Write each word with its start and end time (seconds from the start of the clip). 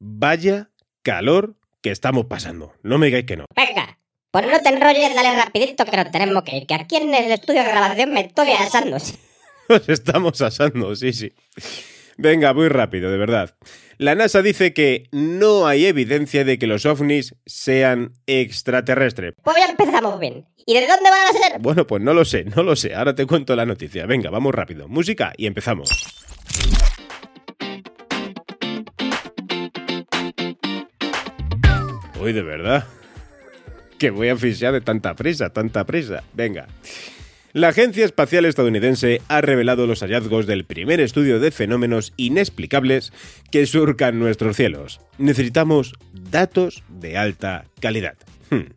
Vaya 0.00 0.70
calor 1.02 1.56
que 1.82 1.90
estamos 1.90 2.24
pasando. 2.24 2.72
No 2.82 2.96
me 2.98 3.06
digáis 3.06 3.26
que 3.26 3.36
no. 3.36 3.44
Venga, 3.54 3.98
pues 4.30 4.46
no 4.46 4.58
te 4.60 4.70
enrolles, 4.70 5.14
dale 5.14 5.36
rapidito 5.36 5.84
que 5.84 5.96
nos 5.96 6.10
tenemos 6.10 6.42
que 6.42 6.56
ir, 6.56 6.66
que 6.66 6.74
aquí 6.74 6.96
en 6.96 7.14
el 7.14 7.30
estudio 7.30 7.62
de 7.62 7.68
grabación 7.68 8.12
me 8.12 8.22
estoy 8.22 8.50
asando. 8.52 8.96
Nos 9.68 9.88
estamos 9.88 10.40
asando, 10.40 10.96
sí, 10.96 11.12
sí. 11.12 11.32
Venga, 12.16 12.52
muy 12.52 12.68
rápido, 12.68 13.10
de 13.10 13.18
verdad. 13.18 13.54
La 13.98 14.16
NASA 14.16 14.42
dice 14.42 14.74
que 14.74 15.08
no 15.12 15.66
hay 15.66 15.86
evidencia 15.86 16.44
de 16.44 16.58
que 16.58 16.66
los 16.66 16.86
ovnis 16.86 17.36
sean 17.46 18.14
extraterrestres. 18.26 19.34
Pues 19.44 19.56
ya 19.58 19.66
empezamos 19.66 20.18
bien. 20.18 20.44
¿Y 20.66 20.74
de 20.74 20.86
dónde 20.86 21.08
van 21.08 21.28
a 21.28 21.32
ser? 21.32 21.60
Bueno, 21.60 21.86
pues 21.86 22.02
no 22.02 22.12
lo 22.12 22.24
sé, 22.24 22.44
no 22.44 22.62
lo 22.62 22.74
sé. 22.74 22.94
Ahora 22.94 23.14
te 23.14 23.26
cuento 23.26 23.54
la 23.54 23.64
noticia. 23.64 24.06
Venga, 24.06 24.30
vamos 24.30 24.54
rápido. 24.54 24.88
Música 24.88 25.32
y 25.36 25.46
empezamos. 25.46 25.88
Uy, 32.20 32.32
de 32.32 32.42
verdad. 32.42 32.84
Que 33.98 34.10
voy 34.10 34.28
a 34.28 34.34
asfixiar 34.34 34.72
de 34.72 34.80
tanta 34.80 35.14
prisa, 35.14 35.50
tanta 35.50 35.84
prisa. 35.84 36.22
Venga. 36.34 36.66
La 37.52 37.68
Agencia 37.68 38.04
Espacial 38.04 38.44
Estadounidense 38.44 39.22
ha 39.26 39.40
revelado 39.40 39.86
los 39.86 40.00
hallazgos 40.00 40.46
del 40.46 40.64
primer 40.64 41.00
estudio 41.00 41.40
de 41.40 41.50
fenómenos 41.50 42.12
inexplicables 42.16 43.12
que 43.50 43.66
surcan 43.66 44.20
nuestros 44.20 44.56
cielos. 44.56 45.00
Necesitamos 45.18 45.94
datos 46.12 46.84
de 46.88 47.18
alta 47.18 47.64
calidad. 47.80 48.14
Hmm. 48.50 48.70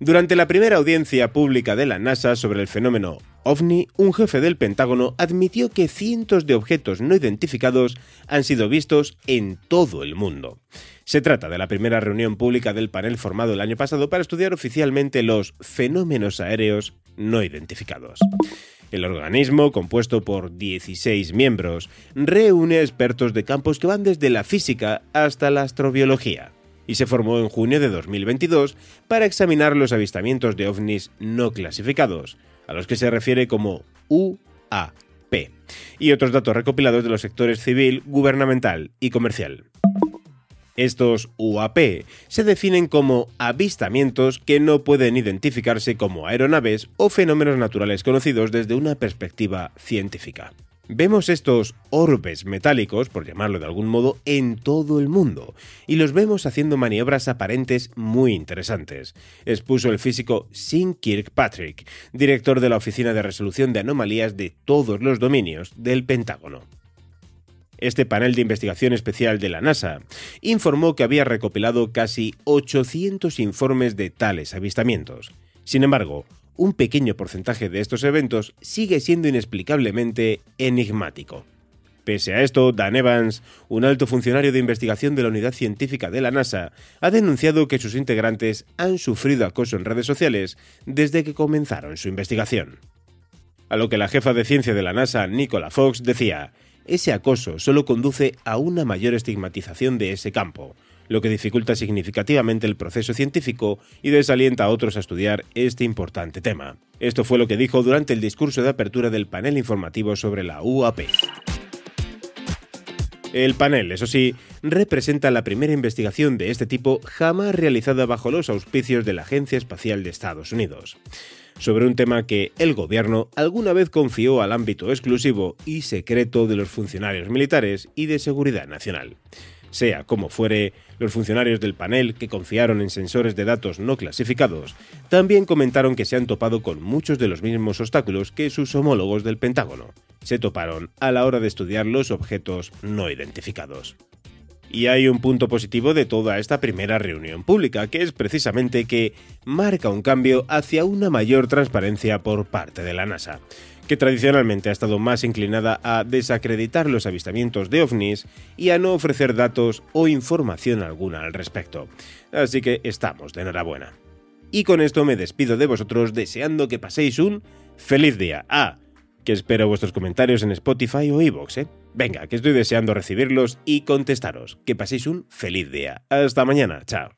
Durante 0.00 0.36
la 0.36 0.46
primera 0.46 0.76
audiencia 0.76 1.32
pública 1.32 1.76
de 1.76 1.86
la 1.86 1.98
NASA 1.98 2.36
sobre 2.36 2.60
el 2.60 2.68
fenómeno 2.68 3.18
OVNI, 3.50 3.88
un 3.96 4.12
jefe 4.12 4.42
del 4.42 4.58
Pentágono 4.58 5.14
admitió 5.16 5.70
que 5.70 5.88
cientos 5.88 6.44
de 6.44 6.54
objetos 6.54 7.00
no 7.00 7.14
identificados 7.14 7.96
han 8.26 8.44
sido 8.44 8.68
vistos 8.68 9.16
en 9.26 9.58
todo 9.68 10.02
el 10.02 10.14
mundo. 10.14 10.58
Se 11.04 11.22
trata 11.22 11.48
de 11.48 11.56
la 11.56 11.66
primera 11.66 11.98
reunión 11.98 12.36
pública 12.36 12.74
del 12.74 12.90
panel 12.90 13.16
formado 13.16 13.54
el 13.54 13.62
año 13.62 13.76
pasado 13.76 14.10
para 14.10 14.20
estudiar 14.20 14.52
oficialmente 14.52 15.22
los 15.22 15.54
fenómenos 15.60 16.40
aéreos 16.40 16.92
no 17.16 17.42
identificados. 17.42 18.20
El 18.92 19.06
organismo, 19.06 19.72
compuesto 19.72 20.20
por 20.20 20.58
16 20.58 21.32
miembros, 21.32 21.88
reúne 22.14 22.82
expertos 22.82 23.32
de 23.32 23.44
campos 23.44 23.78
que 23.78 23.86
van 23.86 24.02
desde 24.02 24.28
la 24.28 24.44
física 24.44 25.00
hasta 25.14 25.50
la 25.50 25.62
astrobiología 25.62 26.52
y 26.86 26.96
se 26.96 27.06
formó 27.06 27.38
en 27.38 27.48
junio 27.48 27.80
de 27.80 27.88
2022 27.88 28.76
para 29.06 29.24
examinar 29.26 29.74
los 29.74 29.92
avistamientos 29.92 30.56
de 30.56 30.68
ovnis 30.68 31.10
no 31.18 31.52
clasificados, 31.52 32.36
a 32.68 32.74
los 32.74 32.86
que 32.86 32.94
se 32.94 33.10
refiere 33.10 33.48
como 33.48 33.82
UAP, 34.08 34.38
y 35.98 36.12
otros 36.12 36.30
datos 36.30 36.54
recopilados 36.54 37.02
de 37.02 37.10
los 37.10 37.20
sectores 37.20 37.60
civil, 37.60 38.02
gubernamental 38.06 38.92
y 39.00 39.10
comercial. 39.10 39.64
Estos 40.76 41.30
UAP 41.38 41.78
se 42.28 42.44
definen 42.44 42.86
como 42.86 43.26
avistamientos 43.38 44.38
que 44.38 44.60
no 44.60 44.84
pueden 44.84 45.16
identificarse 45.16 45.96
como 45.96 46.28
aeronaves 46.28 46.88
o 46.96 47.08
fenómenos 47.08 47.58
naturales 47.58 48.04
conocidos 48.04 48.52
desde 48.52 48.76
una 48.76 48.94
perspectiva 48.94 49.72
científica. 49.76 50.52
Vemos 50.90 51.28
estos 51.28 51.74
orbes 51.90 52.46
metálicos, 52.46 53.10
por 53.10 53.26
llamarlo 53.26 53.58
de 53.58 53.66
algún 53.66 53.86
modo, 53.86 54.16
en 54.24 54.56
todo 54.56 55.00
el 55.00 55.10
mundo, 55.10 55.54
y 55.86 55.96
los 55.96 56.12
vemos 56.12 56.46
haciendo 56.46 56.78
maniobras 56.78 57.28
aparentes 57.28 57.90
muy 57.94 58.32
interesantes, 58.32 59.14
expuso 59.44 59.90
el 59.90 59.98
físico 59.98 60.48
Sean 60.50 60.94
Kirkpatrick, 60.94 61.86
director 62.14 62.60
de 62.60 62.70
la 62.70 62.78
Oficina 62.78 63.12
de 63.12 63.20
Resolución 63.20 63.74
de 63.74 63.80
Anomalías 63.80 64.38
de 64.38 64.54
todos 64.64 65.02
los 65.02 65.18
dominios 65.18 65.72
del 65.76 66.04
Pentágono. 66.04 66.62
Este 67.76 68.06
panel 68.06 68.34
de 68.34 68.40
investigación 68.40 68.94
especial 68.94 69.38
de 69.38 69.50
la 69.50 69.60
NASA 69.60 70.00
informó 70.40 70.96
que 70.96 71.04
había 71.04 71.24
recopilado 71.24 71.92
casi 71.92 72.34
800 72.44 73.38
informes 73.40 73.94
de 73.94 74.08
tales 74.08 74.54
avistamientos. 74.54 75.32
Sin 75.64 75.84
embargo, 75.84 76.24
un 76.58 76.74
pequeño 76.74 77.14
porcentaje 77.14 77.70
de 77.70 77.80
estos 77.80 78.04
eventos 78.04 78.54
sigue 78.60 79.00
siendo 79.00 79.28
inexplicablemente 79.28 80.40
enigmático. 80.58 81.46
Pese 82.04 82.34
a 82.34 82.42
esto, 82.42 82.72
Dan 82.72 82.96
Evans, 82.96 83.42
un 83.68 83.84
alto 83.84 84.06
funcionario 84.06 84.50
de 84.50 84.58
investigación 84.58 85.14
de 85.14 85.22
la 85.22 85.28
unidad 85.28 85.52
científica 85.52 86.10
de 86.10 86.20
la 86.20 86.30
NASA, 86.30 86.72
ha 87.00 87.10
denunciado 87.10 87.68
que 87.68 87.78
sus 87.78 87.94
integrantes 87.94 88.66
han 88.76 88.98
sufrido 88.98 89.46
acoso 89.46 89.76
en 89.76 89.84
redes 89.84 90.06
sociales 90.06 90.58
desde 90.84 91.22
que 91.22 91.34
comenzaron 91.34 91.96
su 91.96 92.08
investigación. 92.08 92.78
A 93.68 93.76
lo 93.76 93.88
que 93.88 93.98
la 93.98 94.08
jefa 94.08 94.32
de 94.32 94.44
ciencia 94.44 94.74
de 94.74 94.82
la 94.82 94.92
NASA, 94.92 95.26
Nicola 95.26 95.70
Fox, 95.70 96.02
decía, 96.02 96.52
ese 96.86 97.12
acoso 97.12 97.58
solo 97.58 97.84
conduce 97.84 98.34
a 98.44 98.56
una 98.56 98.84
mayor 98.84 99.14
estigmatización 99.14 99.98
de 99.98 100.12
ese 100.12 100.32
campo, 100.32 100.74
lo 101.08 101.20
que 101.20 101.28
dificulta 101.28 101.76
significativamente 101.76 102.66
el 102.66 102.76
proceso 102.76 103.14
científico 103.14 103.78
y 104.02 104.10
desalienta 104.10 104.64
a 104.64 104.68
otros 104.68 104.96
a 104.96 105.00
estudiar 105.00 105.44
este 105.54 105.84
importante 105.84 106.40
tema. 106.40 106.76
Esto 107.00 107.24
fue 107.24 107.38
lo 107.38 107.46
que 107.46 107.56
dijo 107.56 107.82
durante 107.82 108.12
el 108.12 108.20
discurso 108.20 108.62
de 108.62 108.70
apertura 108.70 109.10
del 109.10 109.26
panel 109.26 109.58
informativo 109.58 110.16
sobre 110.16 110.44
la 110.44 110.62
UAP. 110.62 111.00
El 113.32 113.54
panel, 113.54 113.92
eso 113.92 114.06
sí, 114.06 114.34
representa 114.62 115.30
la 115.30 115.44
primera 115.44 115.72
investigación 115.72 116.38
de 116.38 116.50
este 116.50 116.66
tipo 116.66 117.00
jamás 117.04 117.54
realizada 117.54 118.06
bajo 118.06 118.30
los 118.30 118.48
auspicios 118.48 119.04
de 119.04 119.12
la 119.12 119.22
Agencia 119.22 119.58
Espacial 119.58 120.02
de 120.02 120.10
Estados 120.10 120.52
Unidos 120.52 120.96
sobre 121.58 121.86
un 121.86 121.96
tema 121.96 122.26
que 122.26 122.52
el 122.58 122.74
gobierno 122.74 123.28
alguna 123.36 123.72
vez 123.72 123.90
confió 123.90 124.42
al 124.42 124.52
ámbito 124.52 124.90
exclusivo 124.90 125.56
y 125.66 125.82
secreto 125.82 126.46
de 126.46 126.56
los 126.56 126.68
funcionarios 126.68 127.28
militares 127.28 127.88
y 127.94 128.06
de 128.06 128.18
seguridad 128.18 128.66
nacional. 128.66 129.16
Sea 129.70 130.04
como 130.04 130.28
fuere, 130.28 130.72
los 130.98 131.12
funcionarios 131.12 131.60
del 131.60 131.74
panel 131.74 132.14
que 132.14 132.28
confiaron 132.28 132.80
en 132.80 132.90
sensores 132.90 133.36
de 133.36 133.44
datos 133.44 133.78
no 133.78 133.96
clasificados 133.96 134.74
también 135.08 135.44
comentaron 135.44 135.96
que 135.96 136.04
se 136.04 136.16
han 136.16 136.26
topado 136.26 136.62
con 136.62 136.82
muchos 136.82 137.18
de 137.18 137.28
los 137.28 137.42
mismos 137.42 137.80
obstáculos 137.80 138.32
que 138.32 138.50
sus 138.50 138.74
homólogos 138.74 139.24
del 139.24 139.38
Pentágono. 139.38 139.92
Se 140.22 140.38
toparon 140.38 140.90
a 141.00 141.12
la 141.12 141.24
hora 141.24 141.40
de 141.40 141.48
estudiar 141.48 141.86
los 141.86 142.10
objetos 142.10 142.72
no 142.82 143.10
identificados. 143.10 143.96
Y 144.70 144.86
hay 144.86 145.08
un 145.08 145.20
punto 145.20 145.48
positivo 145.48 145.94
de 145.94 146.04
toda 146.04 146.38
esta 146.38 146.60
primera 146.60 146.98
reunión 146.98 147.42
pública, 147.42 147.86
que 147.86 148.02
es 148.02 148.12
precisamente 148.12 148.84
que 148.84 149.14
marca 149.46 149.88
un 149.88 150.02
cambio 150.02 150.44
hacia 150.48 150.84
una 150.84 151.08
mayor 151.08 151.48
transparencia 151.48 152.22
por 152.22 152.44
parte 152.44 152.82
de 152.82 152.92
la 152.92 153.06
NASA, 153.06 153.40
que 153.88 153.96
tradicionalmente 153.96 154.68
ha 154.68 154.72
estado 154.72 155.00
más 155.00 155.24
inclinada 155.24 155.80
a 155.82 156.04
desacreditar 156.04 156.88
los 156.88 157.06
avistamientos 157.06 157.70
de 157.70 157.82
ovnis 157.82 158.26
y 158.56 158.70
a 158.70 158.78
no 158.78 158.92
ofrecer 158.92 159.34
datos 159.34 159.82
o 159.92 160.06
información 160.06 160.82
alguna 160.82 161.22
al 161.22 161.32
respecto. 161.32 161.88
Así 162.30 162.60
que 162.60 162.80
estamos 162.84 163.32
de 163.32 163.42
enhorabuena. 163.42 163.94
Y 164.50 164.64
con 164.64 164.80
esto 164.80 165.04
me 165.04 165.16
despido 165.16 165.56
de 165.56 165.66
vosotros 165.66 166.14
deseando 166.14 166.68
que 166.68 166.78
paséis 166.78 167.18
un 167.18 167.42
feliz 167.76 168.16
día. 168.16 168.44
Ah, 168.48 168.78
que 169.24 169.32
espero 169.32 169.68
vuestros 169.68 169.92
comentarios 169.92 170.42
en 170.42 170.52
Spotify 170.52 171.10
o 171.10 171.20
iVoox, 171.20 171.58
¿eh? 171.58 171.66
Venga, 171.94 172.26
que 172.28 172.36
estoy 172.36 172.52
deseando 172.52 172.94
recibirlos 172.94 173.58
y 173.64 173.82
contestaros. 173.82 174.58
Que 174.64 174.76
paséis 174.76 175.06
un 175.06 175.26
feliz 175.28 175.70
día. 175.70 176.02
Hasta 176.10 176.44
mañana. 176.44 176.82
Chao. 176.86 177.17